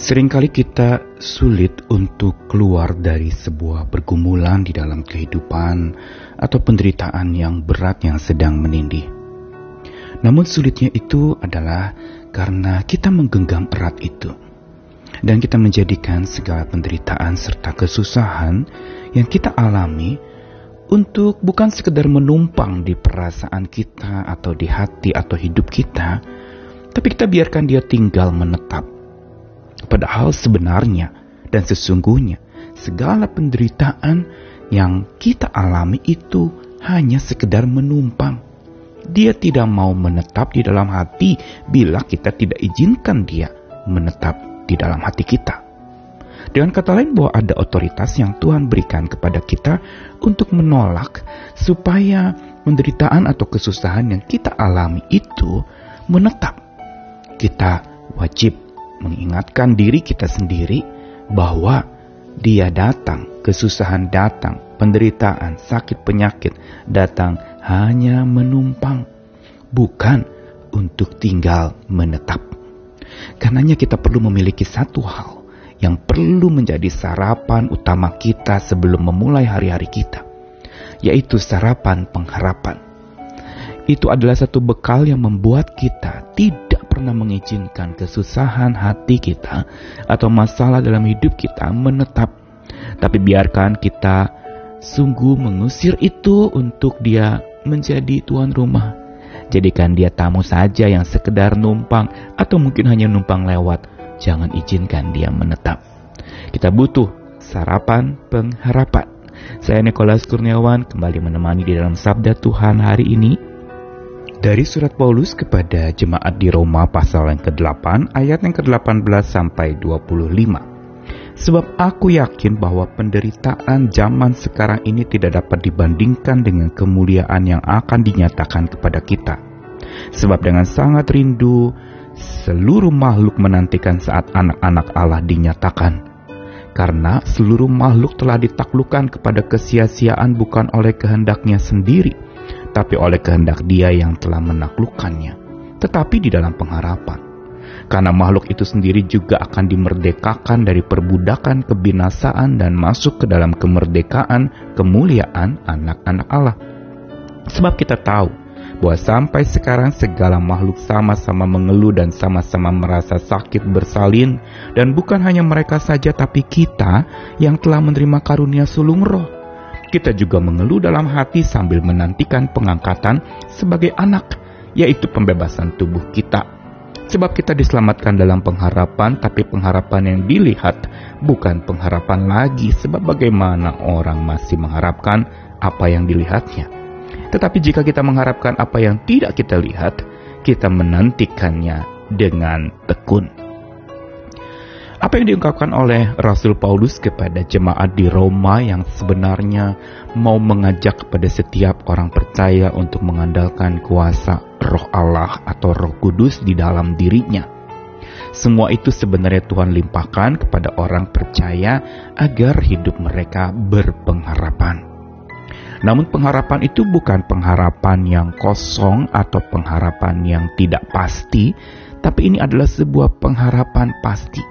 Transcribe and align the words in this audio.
Seringkali 0.00 0.48
kita 0.48 1.20
sulit 1.20 1.84
untuk 1.92 2.48
keluar 2.48 2.96
dari 2.96 3.28
sebuah 3.28 3.84
pergumulan 3.92 4.64
di 4.64 4.72
dalam 4.72 5.04
kehidupan 5.04 5.92
atau 6.40 6.56
penderitaan 6.56 7.36
yang 7.36 7.60
berat 7.60 8.00
yang 8.00 8.16
sedang 8.16 8.64
menindih. 8.64 9.04
Namun 10.24 10.48
sulitnya 10.48 10.88
itu 10.96 11.36
adalah 11.44 11.92
karena 12.32 12.80
kita 12.80 13.12
menggenggam 13.12 13.68
erat 13.68 14.00
itu. 14.00 14.32
Dan 15.20 15.36
kita 15.36 15.60
menjadikan 15.60 16.24
segala 16.24 16.64
penderitaan 16.64 17.36
serta 17.36 17.76
kesusahan 17.76 18.64
yang 19.12 19.28
kita 19.28 19.52
alami 19.52 20.16
untuk 20.88 21.44
bukan 21.44 21.68
sekedar 21.68 22.08
menumpang 22.08 22.88
di 22.88 22.96
perasaan 22.96 23.68
kita 23.68 24.24
atau 24.24 24.56
di 24.56 24.64
hati 24.64 25.12
atau 25.12 25.36
hidup 25.36 25.68
kita, 25.68 26.24
tapi 26.88 27.06
kita 27.12 27.28
biarkan 27.28 27.68
dia 27.68 27.84
tinggal 27.84 28.32
menetap 28.32 28.99
Padahal 29.90 30.30
sebenarnya 30.30 31.10
dan 31.50 31.66
sesungguhnya 31.66 32.38
segala 32.78 33.26
penderitaan 33.26 34.24
yang 34.70 35.04
kita 35.18 35.50
alami 35.50 35.98
itu 36.06 36.48
hanya 36.86 37.18
sekedar 37.18 37.66
menumpang. 37.66 38.38
Dia 39.10 39.34
tidak 39.34 39.66
mau 39.66 39.90
menetap 39.90 40.54
di 40.54 40.62
dalam 40.62 40.86
hati 40.94 41.34
bila 41.66 42.06
kita 42.06 42.30
tidak 42.30 42.62
izinkan 42.62 43.26
dia 43.26 43.50
menetap 43.90 44.38
di 44.70 44.78
dalam 44.78 45.02
hati 45.02 45.26
kita. 45.26 45.66
Dengan 46.54 46.70
kata 46.72 46.96
lain 46.96 47.12
bahwa 47.12 47.30
ada 47.34 47.54
otoritas 47.58 48.16
yang 48.16 48.38
Tuhan 48.38 48.70
berikan 48.70 49.10
kepada 49.10 49.42
kita 49.42 49.82
untuk 50.22 50.54
menolak 50.54 51.26
supaya 51.58 52.32
penderitaan 52.62 53.28
atau 53.28 53.50
kesusahan 53.50 54.14
yang 54.14 54.22
kita 54.24 54.54
alami 54.54 55.02
itu 55.10 55.60
menetap. 56.06 56.56
Kita 57.36 57.82
wajib 58.14 58.69
mengingatkan 59.00 59.74
diri 59.74 60.04
kita 60.04 60.28
sendiri 60.28 60.84
bahwa 61.32 61.84
dia 62.38 62.70
datang, 62.70 63.42
kesusahan 63.42 64.08
datang, 64.08 64.60
penderitaan, 64.78 65.58
sakit 65.58 66.06
penyakit 66.06 66.54
datang 66.86 67.36
hanya 67.64 68.22
menumpang, 68.22 69.04
bukan 69.74 70.24
untuk 70.70 71.18
tinggal 71.18 71.74
menetap. 71.90 72.40
Karenanya 73.36 73.74
kita 73.74 73.98
perlu 73.98 74.30
memiliki 74.30 74.62
satu 74.62 75.02
hal 75.02 75.42
yang 75.82 75.98
perlu 75.98 76.52
menjadi 76.52 76.86
sarapan 76.92 77.66
utama 77.72 78.14
kita 78.20 78.60
sebelum 78.62 79.10
memulai 79.10 79.48
hari-hari 79.48 79.88
kita, 79.90 80.22
yaitu 81.02 81.40
sarapan 81.40 82.06
pengharapan. 82.06 82.78
Itu 83.90 84.12
adalah 84.12 84.38
satu 84.38 84.62
bekal 84.62 85.08
yang 85.08 85.24
membuat 85.24 85.74
kita 85.74 86.30
tidak 86.38 86.69
pernah 87.00 87.16
mengizinkan 87.16 87.96
kesusahan 87.96 88.76
hati 88.76 89.16
kita 89.16 89.64
atau 90.04 90.28
masalah 90.28 90.84
dalam 90.84 91.08
hidup 91.08 91.32
kita 91.32 91.72
menetap. 91.72 92.28
Tapi 93.00 93.16
biarkan 93.16 93.80
kita 93.80 94.28
sungguh 94.84 95.40
mengusir 95.40 95.96
itu 96.04 96.52
untuk 96.52 97.00
dia 97.00 97.40
menjadi 97.64 98.20
tuan 98.20 98.52
rumah. 98.52 98.92
Jadikan 99.48 99.96
dia 99.96 100.12
tamu 100.12 100.44
saja 100.44 100.92
yang 100.92 101.08
sekedar 101.08 101.56
numpang 101.56 102.36
atau 102.36 102.60
mungkin 102.60 102.84
hanya 102.92 103.08
numpang 103.08 103.48
lewat. 103.48 103.88
Jangan 104.20 104.52
izinkan 104.52 105.16
dia 105.16 105.32
menetap. 105.32 105.80
Kita 106.52 106.68
butuh 106.68 107.40
sarapan 107.40 108.20
pengharapan. 108.28 109.08
Saya 109.64 109.80
Nikolas 109.80 110.28
Kurniawan 110.28 110.84
kembali 110.84 111.32
menemani 111.32 111.64
di 111.64 111.72
dalam 111.80 111.96
Sabda 111.96 112.36
Tuhan 112.36 112.76
hari 112.76 113.08
ini 113.08 113.49
dari 114.40 114.64
surat 114.64 114.96
Paulus 114.96 115.36
kepada 115.36 115.92
jemaat 115.92 116.40
di 116.40 116.48
Roma 116.48 116.88
pasal 116.88 117.28
yang 117.28 117.44
ke-8 117.44 118.16
ayat 118.16 118.40
yang 118.40 118.56
ke-18 118.56 119.04
sampai 119.20 119.76
25. 119.76 121.36
Sebab 121.36 121.76
aku 121.76 122.16
yakin 122.16 122.56
bahwa 122.56 122.88
penderitaan 122.88 123.92
zaman 123.92 124.32
sekarang 124.32 124.80
ini 124.88 125.04
tidak 125.04 125.44
dapat 125.44 125.68
dibandingkan 125.68 126.40
dengan 126.40 126.72
kemuliaan 126.72 127.44
yang 127.44 127.60
akan 127.60 128.00
dinyatakan 128.00 128.64
kepada 128.72 129.04
kita. 129.04 129.36
Sebab 130.16 130.40
dengan 130.40 130.64
sangat 130.64 131.12
rindu 131.12 131.76
seluruh 132.16 132.92
makhluk 132.92 133.36
menantikan 133.36 134.00
saat 134.00 134.32
anak-anak 134.32 134.88
Allah 134.96 135.20
dinyatakan. 135.20 136.08
Karena 136.72 137.20
seluruh 137.28 137.68
makhluk 137.68 138.16
telah 138.16 138.40
ditaklukkan 138.40 139.12
kepada 139.20 139.44
kesia-siaan 139.44 140.32
bukan 140.32 140.72
oleh 140.72 140.96
kehendaknya 140.96 141.60
sendiri, 141.60 142.29
tapi 142.70 142.94
oleh 142.94 143.18
kehendak 143.18 143.62
Dia 143.66 143.90
yang 143.90 144.16
telah 144.18 144.38
menaklukkannya, 144.38 145.34
tetapi 145.78 146.16
di 146.22 146.30
dalam 146.30 146.54
pengharapan. 146.54 147.30
Karena 147.90 148.14
makhluk 148.14 148.46
itu 148.50 148.62
sendiri 148.62 149.02
juga 149.06 149.42
akan 149.42 149.66
dimerdekakan 149.66 150.62
dari 150.62 150.82
perbudakan 150.82 151.66
kebinasaan 151.66 152.58
dan 152.58 152.74
masuk 152.74 153.22
ke 153.22 153.26
dalam 153.26 153.50
kemerdekaan 153.50 154.74
kemuliaan 154.78 155.58
anak-anak 155.66 156.26
Allah. 156.30 156.56
Sebab 157.50 157.74
kita 157.74 157.98
tahu 157.98 158.30
bahwa 158.80 158.96
sampai 158.96 159.42
sekarang 159.44 159.90
segala 159.90 160.38
makhluk 160.38 160.78
sama-sama 160.80 161.44
mengeluh 161.44 161.92
dan 161.92 162.14
sama-sama 162.14 162.72
merasa 162.72 163.20
sakit 163.20 163.66
bersalin 163.68 164.40
dan 164.72 164.96
bukan 164.96 165.20
hanya 165.20 165.44
mereka 165.44 165.76
saja 165.76 166.14
tapi 166.16 166.46
kita 166.46 167.04
yang 167.42 167.60
telah 167.60 167.82
menerima 167.84 168.18
karunia 168.24 168.64
sulung 168.64 169.04
roh 169.04 169.39
kita 169.90 170.14
juga 170.14 170.38
mengeluh 170.38 170.78
dalam 170.78 171.10
hati 171.10 171.42
sambil 171.42 171.82
menantikan 171.82 172.46
pengangkatan 172.54 173.18
sebagai 173.50 173.90
anak, 173.98 174.38
yaitu 174.78 175.10
pembebasan 175.10 175.74
tubuh 175.74 176.00
kita. 176.14 176.46
Sebab 177.10 177.34
kita 177.34 177.58
diselamatkan 177.58 178.14
dalam 178.14 178.38
pengharapan, 178.38 179.18
tapi 179.18 179.42
pengharapan 179.42 180.14
yang 180.14 180.20
dilihat 180.30 180.86
bukan 181.26 181.58
pengharapan 181.66 182.30
lagi, 182.30 182.70
sebab 182.70 183.02
bagaimana 183.02 183.74
orang 183.82 184.22
masih 184.22 184.54
mengharapkan 184.62 185.26
apa 185.58 185.90
yang 185.90 186.06
dilihatnya. 186.06 186.70
Tetapi 187.34 187.58
jika 187.58 187.82
kita 187.82 188.06
mengharapkan 188.06 188.54
apa 188.62 188.78
yang 188.78 189.02
tidak 189.10 189.34
kita 189.34 189.58
lihat, 189.58 189.98
kita 190.46 190.70
menantikannya 190.70 191.82
dengan 192.14 192.70
tekun. 192.86 193.39
Apa 195.00 195.16
yang 195.16 195.32
diungkapkan 195.32 195.72
oleh 195.72 196.12
Rasul 196.20 196.60
Paulus 196.60 197.00
kepada 197.00 197.40
jemaat 197.40 197.96
di 197.96 198.12
Roma 198.12 198.60
yang 198.60 198.84
sebenarnya 198.84 199.72
mau 200.12 200.36
mengajak 200.36 201.08
kepada 201.08 201.24
setiap 201.24 201.88
orang 201.88 202.12
percaya 202.12 202.68
untuk 202.76 203.00
mengandalkan 203.00 203.80
kuasa 203.80 204.44
roh 204.60 204.84
Allah 204.92 205.40
atau 205.48 205.72
roh 205.72 205.96
kudus 206.04 206.44
di 206.44 206.52
dalam 206.52 207.00
dirinya. 207.00 207.48
Semua 208.36 208.68
itu 208.68 208.92
sebenarnya 208.92 209.40
Tuhan 209.48 209.72
limpahkan 209.72 210.44
kepada 210.44 210.76
orang 210.76 211.08
percaya 211.08 211.80
agar 212.12 212.60
hidup 212.60 213.00
mereka 213.00 213.56
berpengharapan. 213.56 214.84
Namun 215.80 216.12
pengharapan 216.12 216.68
itu 216.68 216.84
bukan 216.84 217.24
pengharapan 217.24 218.04
yang 218.04 218.28
kosong 218.36 219.08
atau 219.16 219.40
pengharapan 219.48 220.20
yang 220.28 220.44
tidak 220.60 220.84
pasti, 220.92 221.56
tapi 222.04 222.28
ini 222.28 222.36
adalah 222.36 222.68
sebuah 222.68 223.16
pengharapan 223.16 223.96
pasti 224.04 224.49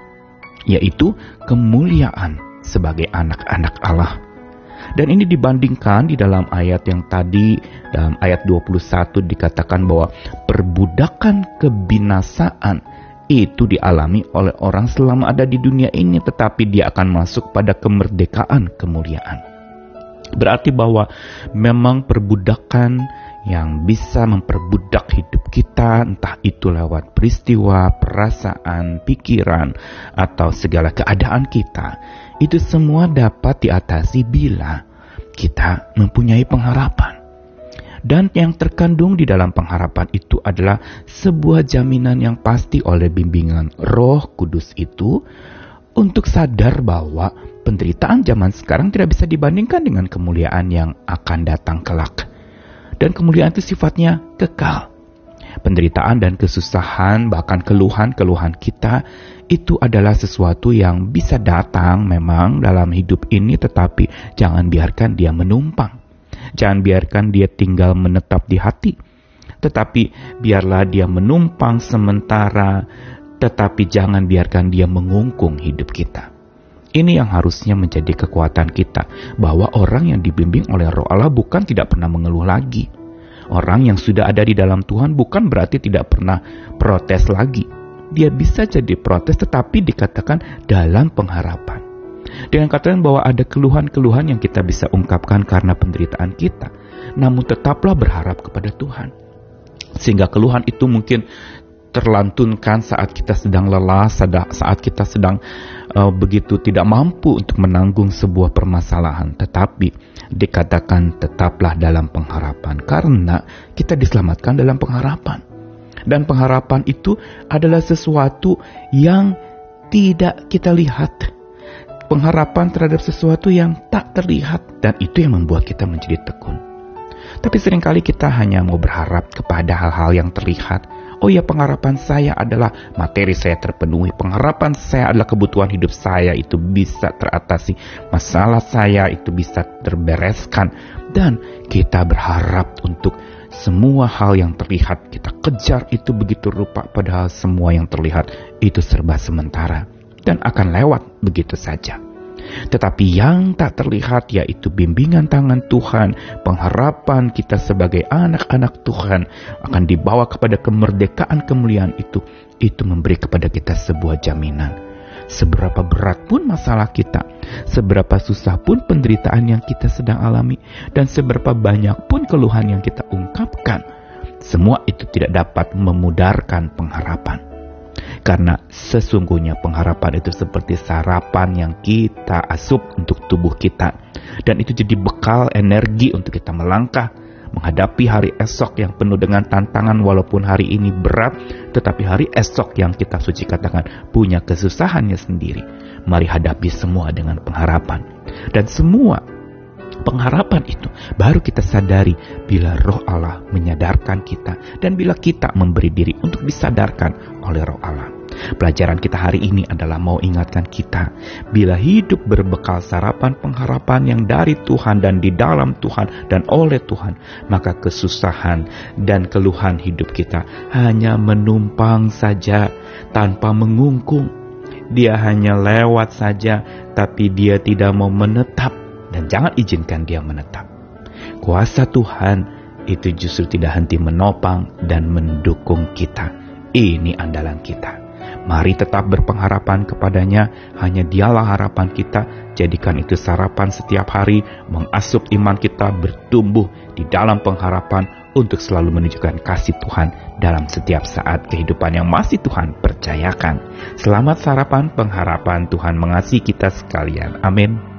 yaitu 0.68 1.12
kemuliaan 1.48 2.40
sebagai 2.60 3.08
anak-anak 3.12 3.74
Allah. 3.84 4.20
Dan 4.96 5.12
ini 5.12 5.28
dibandingkan 5.28 6.08
di 6.08 6.16
dalam 6.16 6.48
ayat 6.50 6.82
yang 6.88 7.04
tadi 7.06 7.60
dalam 7.92 8.16
ayat 8.18 8.42
21 8.48 9.22
dikatakan 9.28 9.84
bahwa 9.84 10.08
perbudakan 10.48 11.60
kebinasaan 11.60 12.80
itu 13.30 13.70
dialami 13.70 14.26
oleh 14.34 14.50
orang 14.58 14.90
selama 14.90 15.30
ada 15.30 15.46
di 15.46 15.60
dunia 15.60 15.92
ini 15.94 16.18
tetapi 16.18 16.66
dia 16.66 16.90
akan 16.90 17.22
masuk 17.22 17.54
pada 17.54 17.76
kemerdekaan 17.76 18.74
kemuliaan. 18.74 19.38
Berarti 20.34 20.74
bahwa 20.74 21.06
memang 21.54 22.06
perbudakan 22.06 23.02
yang 23.48 23.88
bisa 23.88 24.28
memperbudak 24.28 25.08
hidup 25.16 25.48
kita, 25.48 26.04
entah 26.04 26.36
itu 26.44 26.68
lewat 26.68 27.16
peristiwa, 27.16 27.88
perasaan, 27.96 29.00
pikiran, 29.04 29.72
atau 30.12 30.52
segala 30.52 30.92
keadaan 30.92 31.48
kita, 31.48 31.96
itu 32.42 32.60
semua 32.60 33.08
dapat 33.08 33.64
diatasi 33.64 34.28
bila 34.28 34.84
kita 35.32 35.96
mempunyai 35.96 36.44
pengharapan. 36.44 37.16
Dan 38.00 38.32
yang 38.32 38.56
terkandung 38.56 39.12
di 39.12 39.28
dalam 39.28 39.52
pengharapan 39.52 40.08
itu 40.16 40.40
adalah 40.40 40.80
sebuah 41.04 41.68
jaminan 41.68 42.16
yang 42.16 42.36
pasti 42.40 42.80
oleh 42.80 43.12
bimbingan 43.12 43.76
Roh 43.76 44.24
Kudus 44.40 44.72
itu 44.80 45.20
untuk 45.92 46.24
sadar 46.24 46.80
bahwa 46.80 47.28
penderitaan 47.60 48.24
zaman 48.24 48.56
sekarang 48.56 48.88
tidak 48.88 49.12
bisa 49.12 49.28
dibandingkan 49.28 49.84
dengan 49.84 50.08
kemuliaan 50.08 50.72
yang 50.72 50.96
akan 51.04 51.44
datang 51.44 51.84
kelak 51.84 52.29
dan 53.00 53.16
kemuliaan 53.16 53.50
itu 53.56 53.74
sifatnya 53.74 54.20
kekal. 54.36 54.92
Penderitaan 55.50 56.22
dan 56.22 56.38
kesusahan, 56.38 57.26
bahkan 57.26 57.58
keluhan-keluhan 57.58 58.54
kita, 58.54 59.02
itu 59.50 59.74
adalah 59.82 60.14
sesuatu 60.14 60.70
yang 60.70 61.10
bisa 61.10 61.42
datang 61.42 62.06
memang 62.06 62.62
dalam 62.62 62.94
hidup 62.94 63.26
ini, 63.34 63.58
tetapi 63.58 64.36
jangan 64.38 64.70
biarkan 64.70 65.18
dia 65.18 65.34
menumpang. 65.34 65.98
Jangan 66.54 66.86
biarkan 66.86 67.34
dia 67.34 67.50
tinggal 67.50 67.98
menetap 67.98 68.46
di 68.46 68.62
hati, 68.62 68.94
tetapi 69.58 70.36
biarlah 70.38 70.86
dia 70.86 71.10
menumpang 71.10 71.82
sementara 71.82 72.86
tetapi 73.40 73.88
jangan 73.88 74.28
biarkan 74.28 74.68
dia 74.68 74.84
mengungkung 74.84 75.56
hidup 75.56 75.90
kita. 75.96 76.39
Ini 76.90 77.22
yang 77.22 77.30
harusnya 77.30 77.78
menjadi 77.78 78.26
kekuatan 78.26 78.74
kita, 78.74 79.06
bahwa 79.38 79.70
orang 79.78 80.10
yang 80.10 80.20
dibimbing 80.20 80.66
oleh 80.74 80.90
roh 80.90 81.06
Allah 81.06 81.30
bukan 81.30 81.62
tidak 81.62 81.94
pernah 81.94 82.10
mengeluh 82.10 82.42
lagi. 82.42 82.90
Orang 83.50 83.86
yang 83.86 83.98
sudah 83.98 84.26
ada 84.26 84.42
di 84.42 84.54
dalam 84.54 84.82
Tuhan 84.82 85.14
bukan 85.14 85.50
berarti 85.50 85.78
tidak 85.82 86.10
pernah 86.10 86.38
protes 86.78 87.30
lagi. 87.30 87.66
Dia 88.10 88.30
bisa 88.30 88.66
jadi 88.66 88.98
protes 88.98 89.38
tetapi 89.38 89.86
dikatakan 89.86 90.66
dalam 90.66 91.14
pengharapan. 91.14 91.78
Dengan 92.50 92.70
katakan 92.70 93.02
bahwa 93.02 93.22
ada 93.22 93.42
keluhan-keluhan 93.46 94.34
yang 94.34 94.40
kita 94.42 94.62
bisa 94.62 94.86
ungkapkan 94.90 95.46
karena 95.46 95.74
penderitaan 95.78 96.34
kita, 96.34 96.70
namun 97.14 97.46
tetaplah 97.46 97.94
berharap 97.94 98.42
kepada 98.42 98.70
Tuhan. 98.74 99.14
Sehingga 99.98 100.30
keluhan 100.30 100.62
itu 100.66 100.86
mungkin 100.86 101.26
terlantunkan 101.90 102.86
saat 102.86 103.10
kita 103.10 103.34
sedang 103.34 103.66
lelah, 103.66 104.06
saat 104.06 104.78
kita 104.78 105.02
sedang 105.02 105.42
uh, 105.94 106.12
begitu 106.14 106.58
tidak 106.62 106.86
mampu 106.86 107.38
untuk 107.38 107.58
menanggung 107.58 108.10
sebuah 108.14 108.54
permasalahan, 108.54 109.34
tetapi 109.34 109.90
dikatakan 110.30 111.18
tetaplah 111.18 111.74
dalam 111.74 112.06
pengharapan 112.10 112.78
karena 112.86 113.42
kita 113.74 113.98
diselamatkan 113.98 114.58
dalam 114.58 114.78
pengharapan. 114.78 115.42
Dan 116.00 116.24
pengharapan 116.24 116.80
itu 116.88 117.12
adalah 117.52 117.84
sesuatu 117.84 118.56
yang 118.88 119.36
tidak 119.92 120.48
kita 120.48 120.72
lihat. 120.72 121.12
Pengharapan 122.08 122.72
terhadap 122.72 123.04
sesuatu 123.04 123.52
yang 123.52 123.76
tak 123.92 124.16
terlihat 124.16 124.82
dan 124.82 124.96
itu 124.98 125.22
yang 125.22 125.36
membuat 125.36 125.68
kita 125.68 125.84
menjadi 125.86 126.18
tekun. 126.24 126.58
Tapi 127.38 127.56
sering 127.60 127.78
kali 127.78 128.02
kita 128.02 128.26
hanya 128.32 128.64
mau 128.64 128.80
berharap 128.80 129.30
kepada 129.30 129.76
hal-hal 129.76 130.10
yang 130.16 130.30
terlihat, 130.34 130.88
Oh 131.20 131.28
ya 131.28 131.44
pengharapan 131.44 132.00
saya 132.00 132.32
adalah 132.32 132.72
materi 132.96 133.36
saya 133.36 133.60
terpenuhi. 133.60 134.08
Pengharapan 134.16 134.72
saya 134.72 135.12
adalah 135.12 135.28
kebutuhan 135.28 135.68
hidup 135.68 135.92
saya 135.92 136.32
itu 136.32 136.56
bisa 136.56 137.12
teratasi. 137.12 137.76
Masalah 138.08 138.64
saya 138.64 139.12
itu 139.12 139.28
bisa 139.28 139.60
terbereskan. 139.84 140.72
Dan 141.12 141.36
kita 141.68 142.08
berharap 142.08 142.80
untuk 142.88 143.18
semua 143.52 144.08
hal 144.08 144.38
yang 144.38 144.56
terlihat 144.56 145.10
kita 145.12 145.34
kejar 145.42 145.90
itu 145.90 146.14
begitu 146.14 146.48
rupa 146.48 146.86
padahal 146.86 147.26
semua 147.26 147.74
yang 147.74 147.84
terlihat 147.90 148.30
itu 148.62 148.78
serba 148.78 149.18
sementara 149.18 149.90
dan 150.22 150.38
akan 150.40 150.70
lewat 150.70 151.02
begitu 151.20 151.58
saja. 151.58 152.09
Tetapi 152.70 153.04
yang 153.06 153.54
tak 153.54 153.80
terlihat 153.80 154.30
yaitu 154.34 154.68
bimbingan 154.68 155.26
tangan 155.30 155.64
Tuhan, 155.70 156.14
pengharapan 156.42 157.30
kita 157.30 157.56
sebagai 157.56 158.06
anak-anak 158.08 158.82
Tuhan 158.84 159.26
akan 159.66 159.82
dibawa 159.86 160.26
kepada 160.26 160.58
kemerdekaan 160.58 161.46
kemuliaan 161.46 161.94
itu. 161.96 162.22
Itu 162.60 162.84
memberi 162.84 163.16
kepada 163.16 163.48
kita 163.48 163.72
sebuah 163.72 164.20
jaminan. 164.20 164.90
Seberapa 165.30 165.86
berat 165.86 166.26
pun 166.26 166.42
masalah 166.42 166.90
kita, 166.90 167.22
seberapa 167.70 168.18
susah 168.18 168.58
pun 168.58 168.82
penderitaan 168.82 169.46
yang 169.46 169.62
kita 169.62 169.86
sedang 169.86 170.18
alami, 170.18 170.58
dan 170.90 171.06
seberapa 171.06 171.54
banyak 171.54 172.10
pun 172.10 172.26
keluhan 172.26 172.74
yang 172.74 172.82
kita 172.82 173.06
ungkapkan, 173.14 173.86
semua 174.42 174.82
itu 174.90 175.06
tidak 175.06 175.30
dapat 175.30 175.70
memudarkan 175.78 176.74
pengharapan. 176.74 177.49
Karena 178.30 178.54
sesungguhnya 178.70 179.58
pengharapan 179.58 180.22
itu 180.22 180.30
seperti 180.30 180.78
sarapan 180.78 181.50
yang 181.50 181.72
kita 181.82 182.46
asup 182.46 182.94
untuk 182.94 183.26
tubuh 183.26 183.58
kita. 183.58 183.90
Dan 184.46 184.62
itu 184.62 184.70
jadi 184.70 184.94
bekal 184.94 185.50
energi 185.50 186.14
untuk 186.14 186.38
kita 186.38 186.54
melangkah 186.54 187.10
menghadapi 187.50 188.06
hari 188.06 188.30
esok 188.38 188.78
yang 188.78 188.94
penuh 188.94 189.18
dengan 189.18 189.42
tantangan 189.42 189.98
walaupun 189.98 190.46
hari 190.46 190.70
ini 190.70 190.94
berat 190.94 191.34
tetapi 191.74 192.06
hari 192.06 192.26
esok 192.30 192.78
yang 192.78 192.94
kita 192.94 193.18
suci 193.18 193.50
katakan 193.50 194.14
punya 194.14 194.38
kesusahannya 194.46 195.18
sendiri. 195.18 195.66
Mari 196.06 196.30
hadapi 196.30 196.70
semua 196.70 197.10
dengan 197.10 197.42
pengharapan. 197.42 198.06
Dan 198.54 198.70
semua 198.70 199.26
pengharapan 200.06 200.70
itu 200.70 200.86
baru 201.18 201.42
kita 201.42 201.66
sadari 201.66 202.14
bila 202.46 202.78
roh 202.78 203.02
Allah 203.10 203.42
menyadarkan 203.50 204.22
kita 204.22 204.78
dan 204.78 204.94
bila 204.94 205.18
kita 205.18 205.50
memberi 205.58 205.90
diri 205.90 206.14
untuk 206.22 206.46
disadarkan 206.46 207.42
oleh 207.42 207.66
roh 207.66 207.82
Allah 207.82 208.19
Pelajaran 208.56 208.96
kita 208.96 209.18
hari 209.20 209.44
ini 209.44 209.68
adalah 209.68 210.00
mau 210.00 210.16
ingatkan 210.22 210.64
kita, 210.64 211.12
bila 211.52 211.76
hidup 211.76 212.24
berbekal 212.24 212.80
sarapan 212.80 213.36
pengharapan 213.36 214.16
yang 214.16 214.20
dari 214.24 214.56
Tuhan 214.56 215.04
dan 215.04 215.20
di 215.20 215.30
dalam 215.34 215.76
Tuhan 215.76 216.30
dan 216.32 216.48
oleh 216.48 216.80
Tuhan, 216.80 217.16
maka 217.52 217.76
kesusahan 217.76 218.66
dan 218.96 219.28
keluhan 219.28 219.76
hidup 219.76 220.10
kita 220.16 220.44
hanya 220.72 221.20
menumpang 221.20 222.08
saja 222.08 222.72
tanpa 223.12 223.52
mengungkung. 223.52 224.40
Dia 224.90 225.14
hanya 225.22 225.54
lewat 225.54 226.10
saja, 226.16 226.66
tapi 226.98 227.30
dia 227.30 227.62
tidak 227.62 227.94
mau 227.94 228.10
menetap 228.10 228.74
dan 229.14 229.30
jangan 229.30 229.54
izinkan 229.54 230.02
dia 230.02 230.18
menetap. 230.18 230.66
Kuasa 231.38 231.86
Tuhan 231.86 232.60
itu 232.90 233.14
justru 233.14 233.58
tidak 233.58 233.78
henti 233.78 234.00
menopang 234.00 234.66
dan 234.88 235.06
mendukung 235.06 235.94
kita. 235.94 236.39
Ini 236.70 237.18
andalan 237.18 237.58
kita. 237.62 238.10
Mari 238.46 238.78
tetap 238.78 239.10
berpengharapan 239.10 239.84
kepadanya, 239.84 240.48
hanya 240.78 241.02
dialah 241.02 241.56
harapan 241.56 241.90
kita. 241.90 242.52
Jadikan 242.54 242.98
itu 243.02 243.18
sarapan 243.18 243.74
setiap 243.74 244.06
hari, 244.10 244.40
mengasup 244.70 245.26
iman 245.34 245.58
kita 245.58 245.90
bertumbuh 245.90 246.70
di 246.94 247.02
dalam 247.10 247.42
pengharapan 247.42 248.06
untuk 248.38 248.62
selalu 248.62 248.94
menunjukkan 248.94 249.42
kasih 249.42 249.74
Tuhan 249.82 250.38
dalam 250.38 250.70
setiap 250.70 251.02
saat 251.02 251.50
kehidupan 251.50 251.98
yang 251.98 252.06
masih 252.06 252.38
Tuhan 252.38 252.78
percayakan. 252.78 253.58
Selamat 253.98 254.38
sarapan 254.38 254.86
pengharapan 254.94 255.66
Tuhan 255.66 255.98
mengasihi 255.98 256.42
kita 256.42 256.70
sekalian. 256.70 257.42
Amin. 257.42 257.89